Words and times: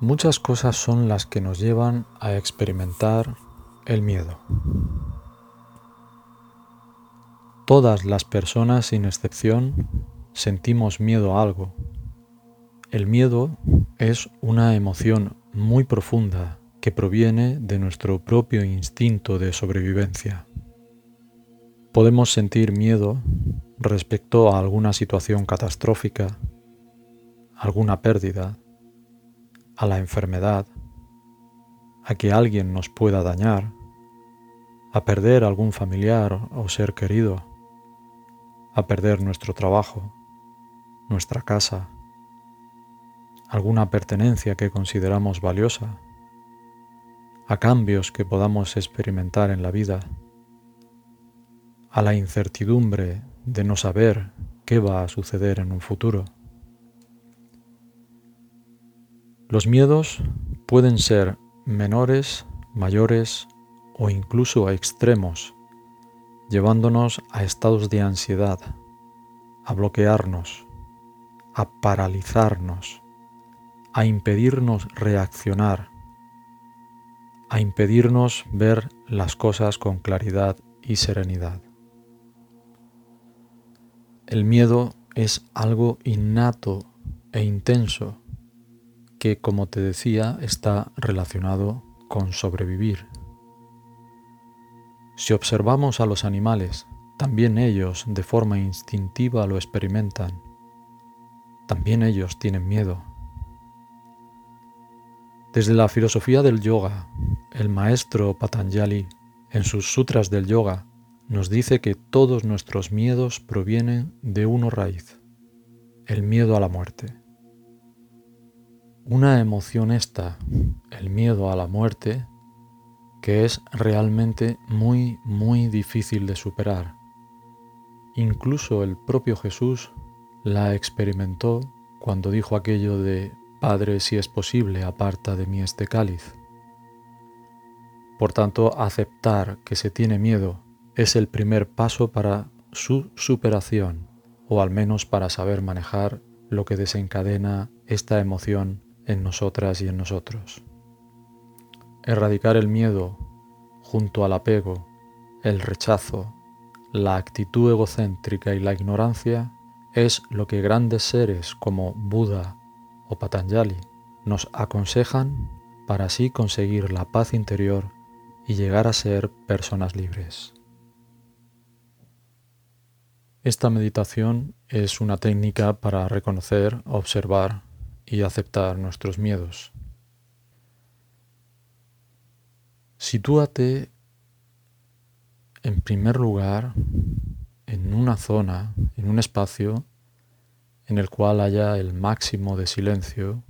Muchas 0.00 0.40
cosas 0.40 0.76
son 0.76 1.08
las 1.08 1.24
que 1.24 1.40
nos 1.40 1.60
llevan 1.60 2.06
a 2.20 2.36
experimentar 2.36 3.36
el 3.86 4.02
miedo. 4.02 4.38
Todas 7.66 8.04
las 8.04 8.24
personas, 8.24 8.86
sin 8.86 9.04
excepción, 9.04 9.88
sentimos 10.32 11.00
miedo 11.00 11.38
a 11.38 11.42
algo. 11.42 11.74
El 12.90 13.06
miedo 13.06 13.56
es 13.98 14.28
una 14.40 14.74
emoción 14.74 15.36
muy 15.52 15.84
profunda 15.84 16.58
que 16.80 16.90
proviene 16.90 17.58
de 17.60 17.78
nuestro 17.78 18.22
propio 18.22 18.64
instinto 18.64 19.38
de 19.38 19.52
sobrevivencia. 19.52 20.46
Podemos 21.92 22.32
sentir 22.32 22.76
miedo 22.76 23.22
respecto 23.78 24.52
a 24.52 24.58
alguna 24.58 24.92
situación 24.92 25.46
catastrófica, 25.46 26.38
alguna 27.56 28.02
pérdida, 28.02 28.58
a 29.76 29.86
la 29.86 29.98
enfermedad, 29.98 30.66
a 32.04 32.14
que 32.14 32.32
alguien 32.32 32.72
nos 32.72 32.88
pueda 32.88 33.22
dañar, 33.22 33.72
a 34.92 35.04
perder 35.04 35.44
algún 35.44 35.72
familiar 35.72 36.48
o 36.52 36.68
ser 36.68 36.94
querido, 36.94 37.42
a 38.74 38.86
perder 38.86 39.22
nuestro 39.22 39.54
trabajo, 39.54 40.12
nuestra 41.08 41.42
casa, 41.42 41.88
alguna 43.48 43.90
pertenencia 43.90 44.54
que 44.54 44.70
consideramos 44.70 45.40
valiosa, 45.40 45.98
a 47.46 47.58
cambios 47.58 48.10
que 48.10 48.24
podamos 48.24 48.76
experimentar 48.76 49.50
en 49.50 49.62
la 49.62 49.70
vida, 49.70 50.00
a 51.90 52.02
la 52.02 52.14
incertidumbre 52.14 53.22
de 53.44 53.64
no 53.64 53.76
saber 53.76 54.32
qué 54.64 54.78
va 54.78 55.02
a 55.02 55.08
suceder 55.08 55.60
en 55.60 55.72
un 55.72 55.80
futuro. 55.80 56.24
Los 59.54 59.68
miedos 59.68 60.20
pueden 60.66 60.98
ser 60.98 61.38
menores, 61.64 62.44
mayores 62.74 63.46
o 63.96 64.10
incluso 64.10 64.68
extremos, 64.68 65.54
llevándonos 66.50 67.22
a 67.30 67.44
estados 67.44 67.88
de 67.88 68.00
ansiedad, 68.00 68.58
a 69.64 69.72
bloquearnos, 69.72 70.66
a 71.54 71.70
paralizarnos, 71.80 73.00
a 73.92 74.06
impedirnos 74.06 74.88
reaccionar, 74.92 75.88
a 77.48 77.60
impedirnos 77.60 78.46
ver 78.50 78.88
las 79.06 79.36
cosas 79.36 79.78
con 79.78 80.00
claridad 80.00 80.56
y 80.82 80.96
serenidad. 80.96 81.62
El 84.26 84.44
miedo 84.44 84.94
es 85.14 85.44
algo 85.54 85.98
innato 86.02 86.80
e 87.30 87.44
intenso 87.44 88.18
que, 89.24 89.40
como 89.40 89.68
te 89.68 89.80
decía, 89.80 90.36
está 90.42 90.92
relacionado 90.98 91.82
con 92.08 92.34
sobrevivir. 92.34 93.06
Si 95.16 95.32
observamos 95.32 95.98
a 96.00 96.04
los 96.04 96.26
animales, 96.26 96.86
también 97.16 97.56
ellos 97.56 98.04
de 98.06 98.22
forma 98.22 98.58
instintiva 98.58 99.46
lo 99.46 99.56
experimentan. 99.56 100.42
También 101.66 102.02
ellos 102.02 102.38
tienen 102.38 102.68
miedo. 102.68 103.02
Desde 105.54 105.72
la 105.72 105.88
filosofía 105.88 106.42
del 106.42 106.60
yoga, 106.60 107.08
el 107.50 107.70
maestro 107.70 108.38
Patanjali, 108.38 109.08
en 109.50 109.64
sus 109.64 109.90
sutras 109.90 110.28
del 110.28 110.44
yoga, 110.44 110.84
nos 111.30 111.48
dice 111.48 111.80
que 111.80 111.94
todos 111.94 112.44
nuestros 112.44 112.92
miedos 112.92 113.40
provienen 113.40 114.18
de 114.20 114.44
uno 114.44 114.68
raíz, 114.68 115.18
el 116.04 116.22
miedo 116.24 116.58
a 116.58 116.60
la 116.60 116.68
muerte. 116.68 117.23
Una 119.06 119.38
emoción 119.38 119.92
esta, 119.92 120.38
el 120.90 121.10
miedo 121.10 121.52
a 121.52 121.56
la 121.56 121.66
muerte, 121.66 122.26
que 123.20 123.44
es 123.44 123.60
realmente 123.70 124.58
muy, 124.66 125.18
muy 125.24 125.68
difícil 125.68 126.26
de 126.26 126.36
superar. 126.36 126.96
Incluso 128.14 128.82
el 128.82 128.96
propio 128.96 129.36
Jesús 129.36 129.92
la 130.42 130.74
experimentó 130.74 131.60
cuando 132.00 132.30
dijo 132.30 132.56
aquello 132.56 132.96
de 132.96 133.34
Padre, 133.60 134.00
si 134.00 134.16
es 134.16 134.26
posible, 134.26 134.84
aparta 134.84 135.36
de 135.36 135.46
mí 135.46 135.60
este 135.60 135.86
cáliz. 135.86 136.34
Por 138.18 138.32
tanto, 138.32 138.80
aceptar 138.80 139.58
que 139.66 139.76
se 139.76 139.90
tiene 139.90 140.18
miedo 140.18 140.64
es 140.96 141.14
el 141.14 141.28
primer 141.28 141.68
paso 141.68 142.10
para 142.10 142.50
su 142.72 143.10
superación, 143.16 144.08
o 144.48 144.62
al 144.62 144.70
menos 144.70 145.04
para 145.04 145.28
saber 145.28 145.60
manejar 145.60 146.22
lo 146.48 146.64
que 146.64 146.76
desencadena 146.76 147.70
esta 147.86 148.18
emoción 148.20 148.83
en 149.06 149.22
nosotras 149.22 149.80
y 149.80 149.88
en 149.88 149.96
nosotros. 149.96 150.62
Erradicar 152.02 152.56
el 152.56 152.68
miedo 152.68 153.18
junto 153.82 154.24
al 154.24 154.32
apego, 154.32 154.86
el 155.42 155.60
rechazo, 155.60 156.34
la 156.92 157.16
actitud 157.16 157.70
egocéntrica 157.70 158.54
y 158.54 158.60
la 158.60 158.72
ignorancia 158.72 159.52
es 159.94 160.22
lo 160.30 160.46
que 160.46 160.60
grandes 160.60 161.02
seres 161.02 161.54
como 161.54 161.92
Buda 161.94 162.56
o 163.08 163.18
Patanjali 163.18 163.76
nos 164.24 164.48
aconsejan 164.52 165.50
para 165.86 166.06
así 166.06 166.30
conseguir 166.30 166.92
la 166.92 167.04
paz 167.04 167.34
interior 167.34 167.90
y 168.46 168.54
llegar 168.54 168.86
a 168.86 168.92
ser 168.92 169.30
personas 169.46 169.96
libres. 169.96 170.54
Esta 173.42 173.68
meditación 173.68 174.54
es 174.68 175.00
una 175.00 175.18
técnica 175.18 175.80
para 175.80 176.08
reconocer, 176.08 176.82
observar 176.86 177.62
y 178.06 178.22
aceptar 178.22 178.78
nuestros 178.78 179.18
miedos. 179.18 179.72
Sitúate 182.98 183.90
en 185.62 185.80
primer 185.80 186.16
lugar 186.16 186.74
en 187.66 187.94
una 187.94 188.16
zona, 188.16 188.74
en 188.96 189.08
un 189.08 189.18
espacio 189.18 189.84
en 190.86 190.98
el 190.98 191.08
cual 191.08 191.40
haya 191.40 191.78
el 191.78 191.94
máximo 191.94 192.56
de 192.56 192.66
silencio 192.66 193.42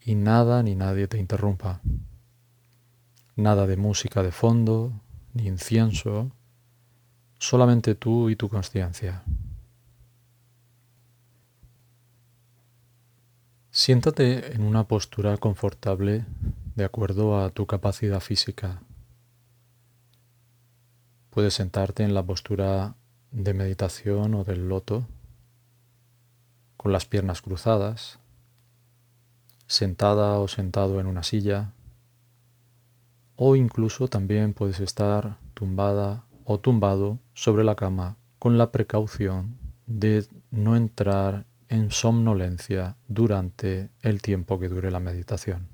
y 0.00 0.14
nada 0.14 0.62
ni 0.62 0.74
nadie 0.74 1.08
te 1.08 1.18
interrumpa. 1.18 1.80
Nada 3.36 3.66
de 3.66 3.76
música 3.76 4.22
de 4.22 4.32
fondo, 4.32 4.92
ni 5.34 5.46
incienso, 5.46 6.30
solamente 7.38 7.94
tú 7.94 8.30
y 8.30 8.36
tu 8.36 8.48
conciencia. 8.48 9.22
Siéntate 13.78 14.54
en 14.54 14.62
una 14.62 14.88
postura 14.88 15.36
confortable 15.36 16.24
de 16.76 16.84
acuerdo 16.86 17.38
a 17.38 17.50
tu 17.50 17.66
capacidad 17.66 18.20
física. 18.20 18.80
Puedes 21.28 21.52
sentarte 21.52 22.02
en 22.02 22.14
la 22.14 22.22
postura 22.22 22.94
de 23.32 23.52
meditación 23.52 24.32
o 24.32 24.44
del 24.44 24.70
loto, 24.70 25.06
con 26.78 26.90
las 26.90 27.04
piernas 27.04 27.42
cruzadas, 27.42 28.18
sentada 29.66 30.38
o 30.38 30.48
sentado 30.48 30.98
en 30.98 31.06
una 31.06 31.22
silla, 31.22 31.74
o 33.36 33.56
incluso 33.56 34.08
también 34.08 34.54
puedes 34.54 34.80
estar 34.80 35.36
tumbada 35.52 36.24
o 36.46 36.58
tumbado 36.58 37.18
sobre 37.34 37.62
la 37.62 37.74
cama 37.74 38.16
con 38.38 38.56
la 38.56 38.72
precaución 38.72 39.58
de 39.86 40.26
no 40.50 40.76
entrar 40.76 41.44
en 41.68 41.90
somnolencia 41.90 42.96
durante 43.08 43.90
el 44.02 44.22
tiempo 44.22 44.58
que 44.58 44.68
dure 44.68 44.90
la 44.90 45.00
meditación. 45.00 45.68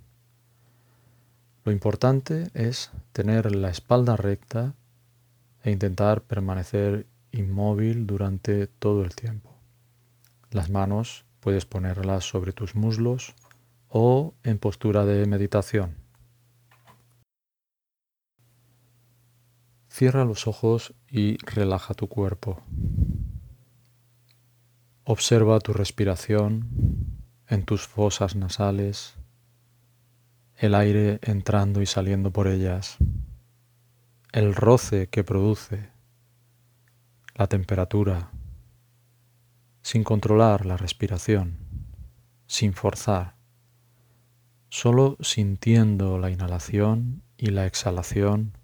Lo 1.65 1.73
importante 1.73 2.51
es 2.55 2.91
tener 3.13 3.55
la 3.55 3.71
espalda 3.71 4.17
recta 4.17 4.75
e 5.63 5.71
intentar 5.71 6.23
permanecer 6.23 7.07
inmóvil 7.31 8.07
durante 8.07 8.67
todo 8.67 9.05
el 9.05 9.15
tiempo. 9.15 9.51
Las 10.51 10.71
manos 10.71 11.25
puedes 11.41 11.65
ponerlas 11.65 12.25
sobre 12.25 12.53
tus 12.53 12.75
muslos 12.75 13.35
o 13.89 14.35
en 14.43 14.59
postura 14.59 15.05
de 15.05 15.27
meditación. 15.27 15.97
Cierra 19.89 20.25
los 20.25 20.47
ojos 20.47 20.95
y 21.11 21.37
relaja 21.45 21.95
tu 21.95 22.09
cuerpo. 22.09 22.63
Observa 25.15 25.61
tu 25.61 25.75
respiración 25.75 27.21
en 27.47 27.67
tus 27.67 27.87
fosas 27.87 28.35
nasales, 28.35 29.19
el 30.57 30.75
aire 30.75 31.19
entrando 31.21 31.83
y 31.83 31.87
saliendo 31.87 32.31
por 32.33 32.49
ellas, 32.49 32.97
el 34.33 34.55
roce 34.55 35.09
que 35.09 35.23
produce, 35.23 35.91
la 37.35 37.47
temperatura, 37.47 38.31
sin 39.83 40.03
controlar 40.03 40.65
la 40.65 40.79
respiración, 40.79 41.59
sin 42.47 42.73
forzar, 42.73 43.37
solo 44.71 45.19
sintiendo 45.21 46.17
la 46.17 46.31
inhalación 46.31 47.23
y 47.37 47.49
la 47.49 47.67
exhalación, 47.67 48.57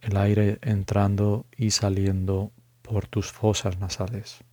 el 0.00 0.16
aire 0.16 0.60
entrando 0.62 1.44
y 1.54 1.72
saliendo 1.72 2.52
por 2.80 3.06
tus 3.06 3.30
fosas 3.32 3.78
nasales. 3.78 4.47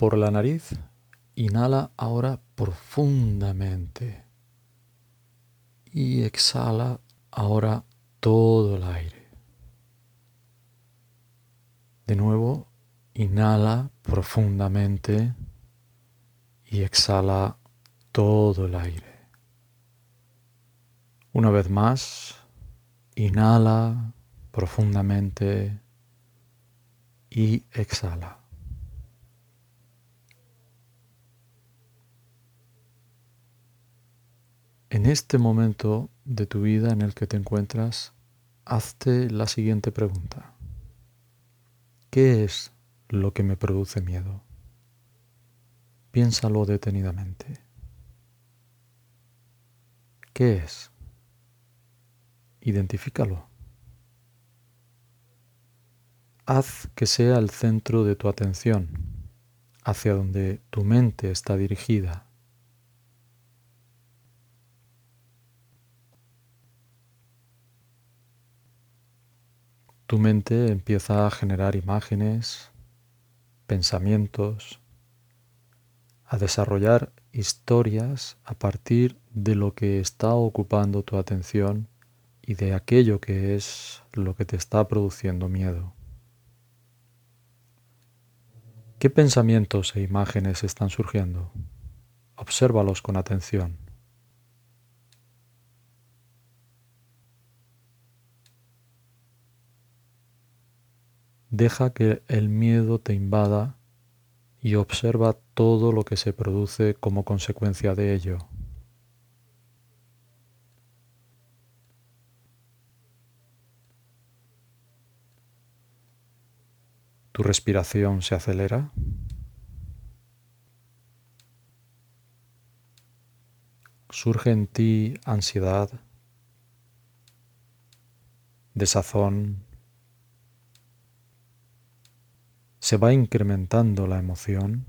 Por 0.00 0.16
la 0.16 0.30
nariz, 0.30 0.70
inhala 1.34 1.90
ahora 1.98 2.40
profundamente 2.54 4.24
y 5.92 6.22
exhala 6.22 7.00
ahora 7.30 7.84
todo 8.18 8.76
el 8.76 8.84
aire. 8.84 9.28
De 12.06 12.16
nuevo, 12.16 12.66
inhala 13.12 13.90
profundamente 14.00 15.34
y 16.64 16.80
exhala 16.80 17.58
todo 18.10 18.64
el 18.64 18.76
aire. 18.76 19.28
Una 21.34 21.50
vez 21.50 21.68
más, 21.68 22.36
inhala 23.16 24.14
profundamente 24.50 25.78
y 27.28 27.64
exhala. 27.72 28.39
En 34.92 35.06
este 35.06 35.38
momento 35.38 36.10
de 36.24 36.46
tu 36.46 36.62
vida 36.62 36.90
en 36.90 37.00
el 37.00 37.14
que 37.14 37.28
te 37.28 37.36
encuentras, 37.36 38.12
hazte 38.64 39.30
la 39.30 39.46
siguiente 39.46 39.92
pregunta. 39.92 40.52
¿Qué 42.10 42.42
es 42.42 42.72
lo 43.08 43.32
que 43.32 43.44
me 43.44 43.56
produce 43.56 44.00
miedo? 44.00 44.42
Piénsalo 46.10 46.64
detenidamente. 46.66 47.60
¿Qué 50.32 50.56
es? 50.56 50.90
Identifícalo. 52.60 53.46
Haz 56.46 56.88
que 56.96 57.06
sea 57.06 57.38
el 57.38 57.50
centro 57.50 58.02
de 58.02 58.16
tu 58.16 58.28
atención, 58.28 58.88
hacia 59.84 60.14
donde 60.14 60.60
tu 60.70 60.82
mente 60.84 61.30
está 61.30 61.56
dirigida 61.56 62.26
Tu 70.10 70.18
mente 70.18 70.72
empieza 70.72 71.24
a 71.24 71.30
generar 71.30 71.76
imágenes, 71.76 72.72
pensamientos, 73.68 74.80
a 76.24 76.36
desarrollar 76.36 77.12
historias 77.30 78.36
a 78.42 78.54
partir 78.54 79.20
de 79.30 79.54
lo 79.54 79.76
que 79.76 80.00
está 80.00 80.34
ocupando 80.34 81.04
tu 81.04 81.16
atención 81.16 81.86
y 82.42 82.54
de 82.54 82.74
aquello 82.74 83.20
que 83.20 83.54
es 83.54 84.02
lo 84.12 84.34
que 84.34 84.44
te 84.44 84.56
está 84.56 84.88
produciendo 84.88 85.48
miedo. 85.48 85.94
¿Qué 88.98 89.10
pensamientos 89.10 89.94
e 89.94 90.02
imágenes 90.02 90.64
están 90.64 90.90
surgiendo? 90.90 91.52
Obsérvalos 92.34 93.00
con 93.00 93.16
atención. 93.16 93.89
Deja 101.50 101.92
que 101.92 102.22
el 102.28 102.48
miedo 102.48 103.00
te 103.00 103.12
invada 103.12 103.76
y 104.62 104.76
observa 104.76 105.36
todo 105.54 105.90
lo 105.90 106.04
que 106.04 106.16
se 106.16 106.32
produce 106.32 106.94
como 106.94 107.24
consecuencia 107.24 107.94
de 107.94 108.14
ello. 108.14 108.38
Tu 117.32 117.42
respiración 117.42 118.22
se 118.22 118.34
acelera. 118.34 118.92
Surge 124.10 124.50
en 124.50 124.66
ti 124.66 125.14
ansiedad, 125.24 125.88
desazón, 128.74 129.64
se 132.90 132.96
va 132.96 133.12
incrementando 133.12 134.08
la 134.08 134.18
emoción, 134.18 134.84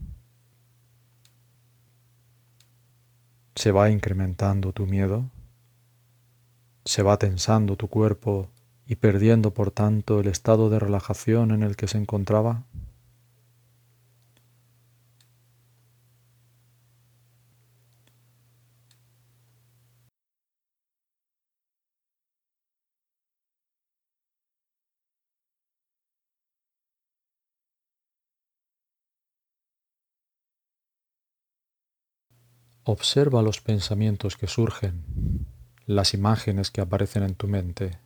se 3.54 3.72
va 3.72 3.92
incrementando 3.92 4.74
tu 4.74 4.88
miedo, 4.88 5.30
se 6.84 7.04
va 7.04 7.18
tensando 7.18 7.76
tu 7.76 7.90
cuerpo 7.90 8.50
y 8.88 8.96
perdiendo 8.96 9.54
por 9.54 9.70
tanto 9.70 10.20
el 10.20 10.30
estado 10.30 10.72
de 10.72 10.80
relajación 10.80 11.52
en 11.52 11.62
el 11.62 11.76
que 11.76 11.88
se 11.88 12.00
encontraba. 12.00 12.64
Observa 32.84 33.44
los 33.44 33.62
pensamientos 33.62 34.38
que 34.38 34.48
surgen, 34.48 35.46
las 35.86 36.16
imágenes 36.16 36.72
que 36.72 36.82
aparecen 36.82 37.22
en 37.22 37.36
tu 37.36 37.48
mente. 37.48 38.00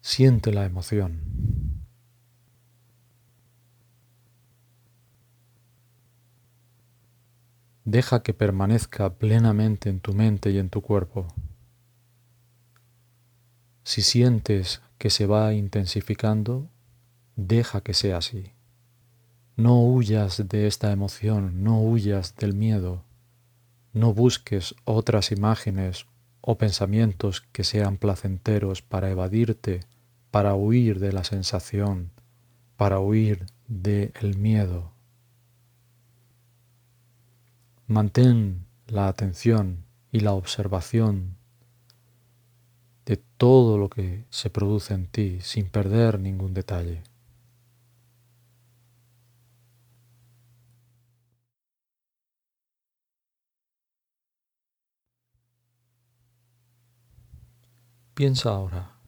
Siente 0.00 0.50
la 0.50 0.64
emoción. 0.64 1.20
Deja 7.84 8.22
que 8.22 8.32
permanezca 8.32 9.18
plenamente 9.18 9.90
en 9.90 10.00
tu 10.00 10.14
mente 10.14 10.52
y 10.52 10.58
en 10.58 10.70
tu 10.70 10.80
cuerpo. 10.80 11.28
Si 13.82 14.00
sientes 14.00 14.80
que 14.96 15.10
se 15.10 15.26
va 15.26 15.52
intensificando, 15.52 16.70
deja 17.36 17.82
que 17.82 17.92
sea 17.92 18.18
así. 18.18 18.54
No 19.60 19.78
huyas 19.82 20.48
de 20.48 20.66
esta 20.66 20.90
emoción, 20.90 21.62
no 21.62 21.82
huyas 21.82 22.34
del 22.34 22.54
miedo, 22.54 23.04
no 23.92 24.14
busques 24.14 24.74
otras 24.86 25.32
imágenes 25.32 26.06
o 26.40 26.56
pensamientos 26.56 27.42
que 27.52 27.62
sean 27.62 27.98
placenteros 27.98 28.80
para 28.80 29.10
evadirte, 29.10 29.80
para 30.30 30.54
huir 30.54 30.98
de 30.98 31.12
la 31.12 31.24
sensación, 31.24 32.10
para 32.78 33.00
huir 33.00 33.44
del 33.68 34.38
miedo. 34.38 34.92
Mantén 37.86 38.64
la 38.86 39.08
atención 39.08 39.84
y 40.10 40.20
la 40.20 40.32
observación 40.32 41.36
de 43.04 43.18
todo 43.36 43.76
lo 43.76 43.90
que 43.90 44.24
se 44.30 44.48
produce 44.48 44.94
en 44.94 45.06
ti 45.06 45.40
sin 45.42 45.68
perder 45.68 46.18
ningún 46.18 46.54
detalle. 46.54 47.09
Piensa 58.20 58.50
ahora, 58.50 58.98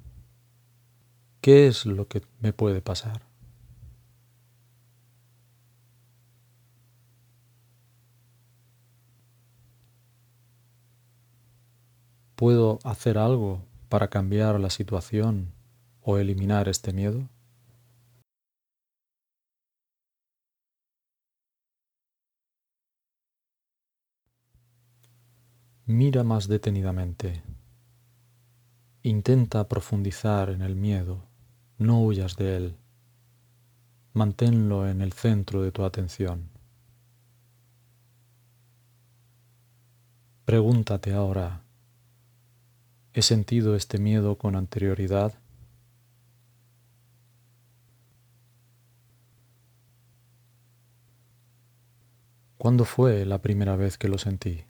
¿qué 1.42 1.66
es 1.66 1.84
lo 1.84 2.08
que 2.08 2.22
me 2.40 2.54
puede 2.54 2.80
pasar? 2.80 3.20
¿Puedo 12.36 12.78
hacer 12.84 13.18
algo 13.18 13.60
para 13.90 14.08
cambiar 14.08 14.58
la 14.58 14.70
situación 14.70 15.52
o 16.00 16.16
eliminar 16.16 16.70
este 16.70 16.94
miedo? 16.94 17.28
Mira 25.84 26.24
más 26.24 26.48
detenidamente 26.48 27.42
Intenta 29.04 29.66
profundizar 29.66 30.48
en 30.50 30.62
el 30.62 30.76
miedo, 30.76 31.24
no 31.76 32.00
huyas 32.02 32.36
de 32.36 32.56
él. 32.56 32.76
Manténlo 34.12 34.88
en 34.88 35.02
el 35.02 35.12
centro 35.12 35.60
de 35.60 35.72
tu 35.72 35.82
atención. 35.84 36.50
Pregúntate 40.44 41.14
ahora, 41.14 41.64
¿he 43.12 43.22
sentido 43.22 43.74
este 43.74 43.98
miedo 43.98 44.38
con 44.38 44.54
anterioridad? 44.54 45.34
¿Cuándo 52.56 52.84
fue 52.84 53.26
la 53.26 53.42
primera 53.42 53.74
vez 53.74 53.98
que 53.98 54.06
lo 54.06 54.18
sentí? 54.18 54.62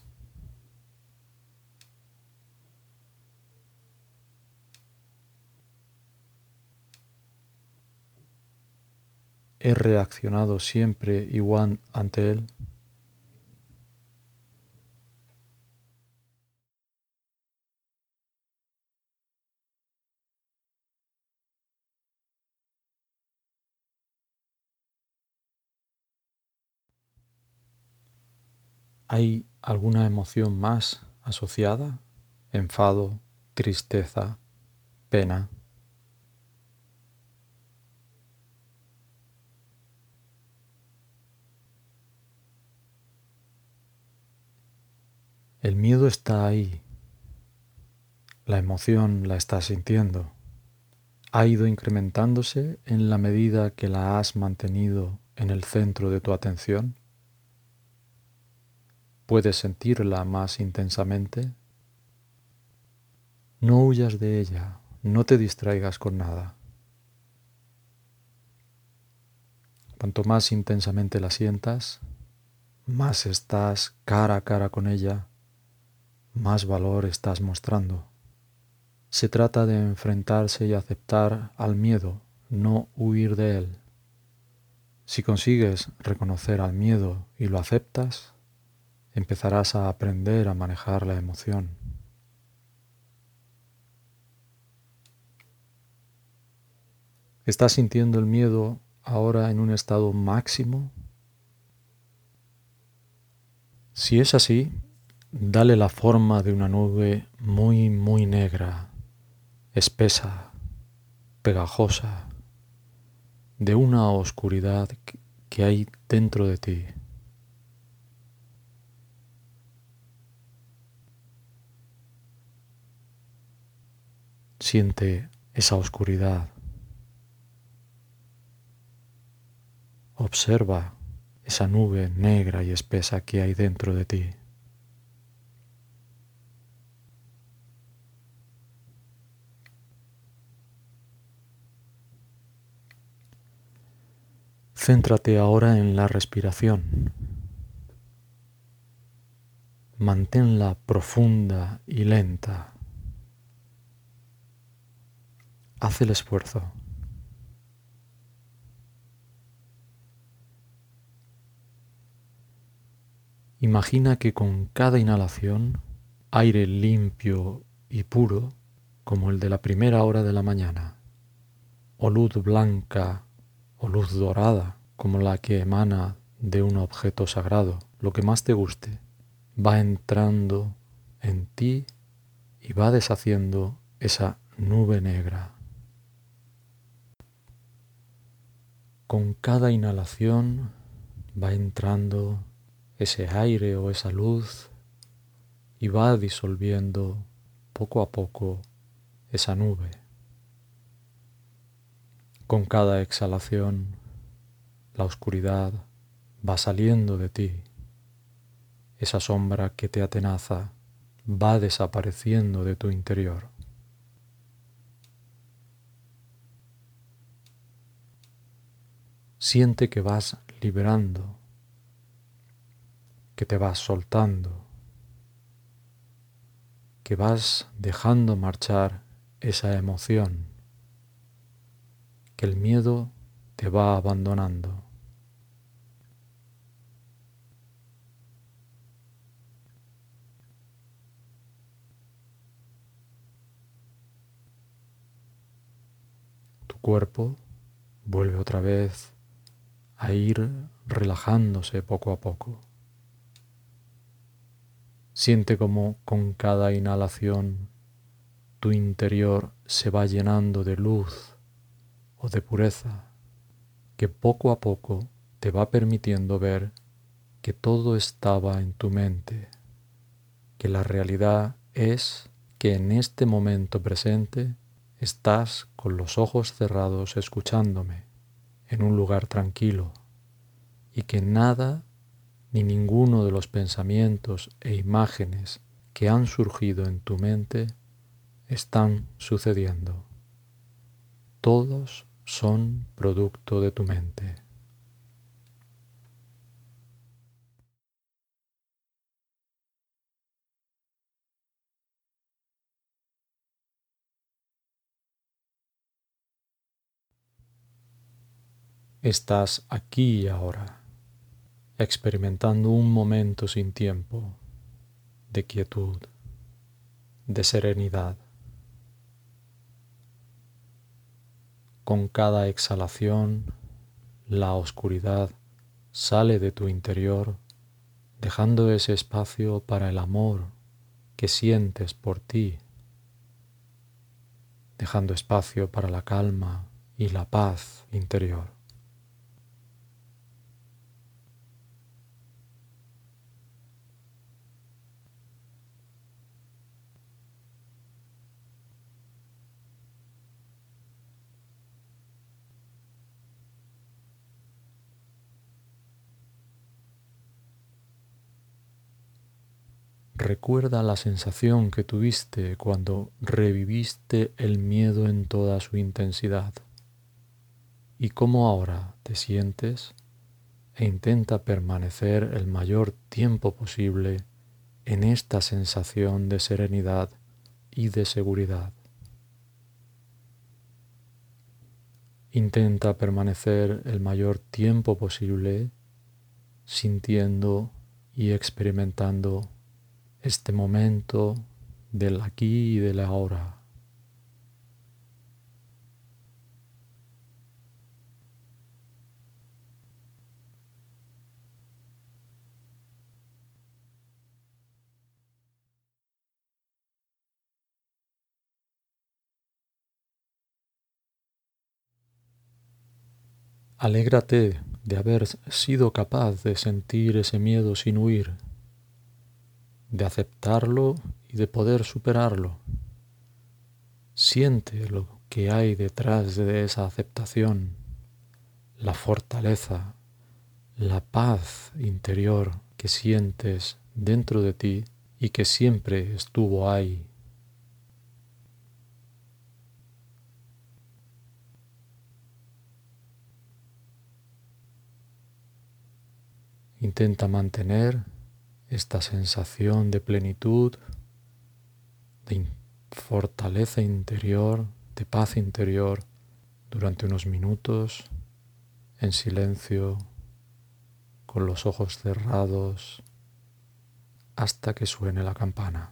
He 9.62 9.74
reaccionado 9.74 10.58
siempre 10.58 11.28
igual 11.30 11.78
ante 11.92 12.32
él? 12.32 12.46
¿Hay 29.06 29.46
alguna 29.60 30.06
emoción 30.06 30.58
más 30.58 31.02
asociada? 31.22 32.00
Enfado, 32.50 33.20
tristeza, 33.54 34.38
pena. 35.08 35.48
El 45.62 45.76
miedo 45.76 46.08
está 46.08 46.44
ahí. 46.44 46.82
La 48.46 48.58
emoción 48.58 49.28
la 49.28 49.36
estás 49.36 49.66
sintiendo. 49.66 50.32
Ha 51.30 51.46
ido 51.46 51.68
incrementándose 51.68 52.80
en 52.84 53.08
la 53.08 53.16
medida 53.16 53.70
que 53.70 53.86
la 53.88 54.18
has 54.18 54.34
mantenido 54.34 55.20
en 55.36 55.50
el 55.50 55.62
centro 55.62 56.10
de 56.10 56.20
tu 56.20 56.32
atención. 56.32 56.96
¿Puedes 59.26 59.54
sentirla 59.54 60.24
más 60.24 60.58
intensamente? 60.58 61.52
No 63.60 63.84
huyas 63.84 64.18
de 64.18 64.40
ella, 64.40 64.80
no 65.04 65.22
te 65.22 65.38
distraigas 65.38 66.00
con 66.00 66.18
nada. 66.18 66.56
Cuanto 69.96 70.24
más 70.24 70.50
intensamente 70.50 71.20
la 71.20 71.30
sientas, 71.30 72.00
más 72.84 73.26
estás 73.26 73.94
cara 74.04 74.34
a 74.34 74.40
cara 74.40 74.68
con 74.68 74.88
ella, 74.88 75.28
más 76.34 76.64
valor 76.66 77.04
estás 77.04 77.40
mostrando. 77.40 78.04
Se 79.10 79.28
trata 79.28 79.66
de 79.66 79.76
enfrentarse 79.76 80.66
y 80.66 80.74
aceptar 80.74 81.52
al 81.56 81.76
miedo, 81.76 82.20
no 82.48 82.88
huir 82.96 83.36
de 83.36 83.58
él. 83.58 83.78
Si 85.04 85.22
consigues 85.22 85.88
reconocer 85.98 86.60
al 86.60 86.72
miedo 86.72 87.26
y 87.38 87.48
lo 87.48 87.58
aceptas, 87.58 88.32
empezarás 89.14 89.74
a 89.74 89.88
aprender 89.88 90.48
a 90.48 90.54
manejar 90.54 91.06
la 91.06 91.16
emoción. 91.16 91.70
¿Estás 97.44 97.72
sintiendo 97.72 98.18
el 98.18 98.26
miedo 98.26 98.78
ahora 99.02 99.50
en 99.50 99.58
un 99.58 99.70
estado 99.70 100.12
máximo? 100.12 100.90
Si 103.92 104.20
es 104.20 104.34
así, 104.34 104.72
dale 105.32 105.76
la 105.76 105.88
forma 105.88 106.42
de 106.42 106.52
una 106.52 106.68
nube 106.68 107.26
muy, 107.40 107.88
muy 107.88 108.26
negra, 108.26 108.90
espesa, 109.74 110.52
pegajosa, 111.40 112.28
de 113.58 113.74
una 113.74 114.10
oscuridad 114.10 114.90
que 115.48 115.64
hay 115.64 115.88
dentro 116.08 116.46
de 116.46 116.58
ti. 116.58 116.84
Siente 124.60 125.28
esa 125.54 125.76
oscuridad. 125.76 126.48
Observa 130.14 130.94
esa 131.42 131.66
nube 131.66 132.10
negra 132.10 132.62
y 132.62 132.70
espesa 132.70 133.22
que 133.22 133.42
hay 133.42 133.54
dentro 133.54 133.94
de 133.94 134.04
ti. 134.04 134.30
Céntrate 144.84 145.38
ahora 145.38 145.78
en 145.78 145.94
la 145.94 146.08
respiración. 146.08 147.12
Manténla 149.96 150.76
profunda 150.86 151.80
y 151.86 152.02
lenta. 152.02 152.72
Haz 155.78 156.00
el 156.00 156.10
esfuerzo. 156.10 156.72
Imagina 163.60 164.16
que 164.16 164.34
con 164.34 164.66
cada 164.66 164.98
inhalación, 164.98 165.80
aire 166.32 166.66
limpio 166.66 167.62
y 167.88 168.02
puro, 168.02 168.52
como 169.04 169.30
el 169.30 169.38
de 169.38 169.48
la 169.48 169.62
primera 169.62 170.02
hora 170.02 170.24
de 170.24 170.32
la 170.32 170.42
mañana, 170.42 170.96
o 171.98 172.10
luz 172.10 172.32
blanca 172.42 173.26
o 173.82 173.88
luz 173.88 174.12
dorada, 174.12 174.76
como 174.94 175.18
la 175.18 175.38
que 175.38 175.58
emana 175.58 176.14
de 176.38 176.62
un 176.62 176.76
objeto 176.76 177.26
sagrado, 177.26 177.80
lo 177.98 178.12
que 178.12 178.22
más 178.22 178.44
te 178.44 178.52
guste, 178.52 179.00
va 179.58 179.80
entrando 179.80 180.76
en 181.20 181.46
ti 181.46 181.84
y 182.60 182.74
va 182.74 182.92
deshaciendo 182.92 183.76
esa 183.98 184.38
nube 184.56 185.00
negra. 185.00 185.56
Con 189.08 189.34
cada 189.34 189.72
inhalación 189.72 190.70
va 191.40 191.52
entrando 191.52 192.38
ese 192.98 193.26
aire 193.30 193.74
o 193.76 193.90
esa 193.90 194.12
luz 194.12 194.70
y 195.80 195.88
va 195.88 196.16
disolviendo 196.16 197.18
poco 197.72 198.00
a 198.00 198.12
poco 198.12 198.62
esa 199.32 199.56
nube. 199.56 200.01
Con 202.52 202.66
cada 202.66 203.00
exhalación 203.00 203.96
la 204.92 205.04
oscuridad 205.04 205.72
va 206.46 206.58
saliendo 206.58 207.16
de 207.16 207.30
ti. 207.30 207.62
Esa 208.98 209.20
sombra 209.20 209.70
que 209.70 209.88
te 209.88 210.02
atenaza 210.02 210.70
va 211.26 211.58
desapareciendo 211.58 212.62
de 212.62 212.76
tu 212.76 212.90
interior. 212.90 213.48
Siente 219.38 219.88
que 219.88 220.02
vas 220.02 220.36
liberando, 220.60 221.38
que 223.34 223.46
te 223.46 223.56
vas 223.56 223.78
soltando, 223.78 224.66
que 227.02 227.16
vas 227.16 227.66
dejando 227.78 228.36
marchar 228.36 229.04
esa 229.40 229.74
emoción, 229.78 230.51
el 232.42 232.56
miedo 232.56 233.08
te 233.54 233.68
va 233.68 233.96
abandonando. 233.96 234.82
Tu 246.66 246.76
cuerpo 246.80 247.36
vuelve 248.04 248.36
otra 248.38 248.60
vez 248.60 249.12
a 249.96 250.12
ir 250.12 250.50
relajándose 250.88 251.84
poco 251.84 252.10
a 252.10 252.18
poco. 252.18 252.60
Siente 255.12 255.56
como 255.56 255.96
con 256.04 256.32
cada 256.32 256.72
inhalación 256.72 257.68
tu 258.58 258.72
interior 258.72 259.52
se 259.64 259.90
va 259.90 260.06
llenando 260.06 260.64
de 260.64 260.74
luz 260.74 261.31
o 262.22 262.28
de 262.28 262.40
pureza 262.40 263.04
que 263.96 264.08
poco 264.08 264.52
a 264.52 264.60
poco 264.60 265.08
te 265.40 265.50
va 265.50 265.70
permitiendo 265.70 266.38
ver 266.38 266.72
que 267.40 267.52
todo 267.52 267.96
estaba 267.96 268.60
en 268.60 268.74
tu 268.74 268.90
mente, 268.90 269.48
que 270.56 270.68
la 270.68 270.84
realidad 270.84 271.56
es 271.74 272.30
que 272.58 272.76
en 272.76 272.92
este 272.92 273.26
momento 273.26 273.82
presente 273.82 274.54
estás 274.98 275.66
con 275.74 275.96
los 275.96 276.16
ojos 276.16 276.52
cerrados 276.52 277.16
escuchándome 277.16 278.04
en 278.68 278.84
un 278.84 278.96
lugar 278.96 279.26
tranquilo 279.26 279.92
y 280.94 281.02
que 281.02 281.20
nada 281.20 281.82
ni 282.52 282.62
ninguno 282.62 283.24
de 283.24 283.32
los 283.32 283.48
pensamientos 283.48 284.48
e 284.60 284.76
imágenes 284.76 285.60
que 285.92 286.08
han 286.08 286.28
surgido 286.28 286.84
en 286.84 287.00
tu 287.00 287.18
mente 287.18 287.66
están 288.46 289.08
sucediendo. 289.16 290.04
Todos 291.40 292.06
son 292.24 292.86
producto 292.94 293.60
de 293.60 293.72
tu 293.72 293.84
mente. 293.84 294.36
Estás 309.02 309.66
aquí 309.68 310.20
y 310.22 310.28
ahora, 310.28 310.80
experimentando 311.76 312.70
un 312.70 312.92
momento 312.92 313.48
sin 313.48 313.72
tiempo 313.72 314.36
de 315.28 315.44
quietud, 315.44 315.98
de 317.26 317.42
serenidad. 317.42 318.21
Con 321.84 322.06
cada 322.06 322.46
exhalación, 322.46 323.52
la 324.28 324.54
oscuridad 324.54 325.30
sale 325.90 326.38
de 326.38 326.52
tu 326.52 326.68
interior, 326.68 327.34
dejando 328.20 328.70
ese 328.70 328.92
espacio 328.92 329.58
para 329.60 329.90
el 329.90 329.98
amor 329.98 330.44
que 331.16 331.26
sientes 331.26 331.92
por 331.92 332.20
ti, 332.20 332.58
dejando 334.78 335.12
espacio 335.12 335.72
para 335.72 335.88
la 335.88 336.02
calma 336.02 336.66
y 336.96 337.08
la 337.08 337.28
paz 337.28 337.84
interior. 337.90 338.61
Recuerda 360.22 360.84
la 360.84 360.94
sensación 360.94 361.72
que 361.72 361.82
tuviste 361.82 362.56
cuando 362.56 363.10
reviviste 363.20 364.32
el 364.36 364.60
miedo 364.60 365.08
en 365.08 365.26
toda 365.26 365.58
su 365.58 365.76
intensidad 365.76 366.54
y 367.98 368.10
cómo 368.10 368.46
ahora 368.46 368.94
te 369.02 369.16
sientes 369.16 369.96
e 370.76 370.84
intenta 370.84 371.42
permanecer 371.42 372.34
el 372.34 372.46
mayor 372.46 372.94
tiempo 373.08 373.56
posible 373.56 374.18
en 374.84 375.02
esta 375.02 375.40
sensación 375.40 376.28
de 376.28 376.38
serenidad 376.38 377.10
y 377.72 377.88
de 377.88 378.04
seguridad. 378.04 378.72
Intenta 382.30 382.96
permanecer 382.96 383.82
el 383.86 383.98
mayor 383.98 384.38
tiempo 384.38 384.96
posible 384.96 385.72
sintiendo 386.64 387.72
y 388.14 388.30
experimentando 388.30 389.50
este 390.22 390.52
momento 390.52 391.34
del 391.90 392.20
aquí 392.20 392.76
y 392.76 392.78
del 392.78 393.00
ahora. 393.00 393.58
Alégrate 413.76 414.60
de 414.84 414.96
haber 414.96 415.26
sido 415.50 415.92
capaz 415.92 416.44
de 416.44 416.54
sentir 416.54 417.16
ese 417.16 417.40
miedo 417.40 417.74
sin 417.74 417.98
huir 417.98 418.36
de 419.92 420.06
aceptarlo 420.06 420.96
y 421.28 421.36
de 421.36 421.46
poder 421.46 421.84
superarlo. 421.84 422.58
Siente 424.14 424.88
lo 424.88 425.20
que 425.28 425.50
hay 425.50 425.74
detrás 425.74 426.34
de 426.36 426.64
esa 426.64 426.86
aceptación, 426.86 427.76
la 428.78 428.94
fortaleza, 428.94 429.94
la 430.76 431.00
paz 431.04 431.72
interior 431.78 432.52
que 432.76 432.88
sientes 432.88 433.76
dentro 433.94 434.42
de 434.42 434.54
ti 434.54 434.84
y 435.20 435.28
que 435.28 435.44
siempre 435.44 436.14
estuvo 436.14 436.70
ahí. 436.70 437.06
Intenta 446.80 447.28
mantener 447.28 448.11
esta 448.72 449.02
sensación 449.02 449.90
de 449.90 450.00
plenitud, 450.00 450.76
de 452.24 452.46
fortaleza 452.90 453.82
interior, 453.82 454.64
de 454.96 455.04
paz 455.04 455.36
interior 455.36 456.04
durante 456.70 457.04
unos 457.04 457.26
minutos 457.26 458.04
en 458.98 459.12
silencio, 459.12 459.98
con 461.26 461.44
los 461.44 461.66
ojos 461.66 461.98
cerrados, 461.98 463.02
hasta 464.36 464.74
que 464.74 464.86
suene 464.86 465.22
la 465.22 465.34
campana. 465.34 465.90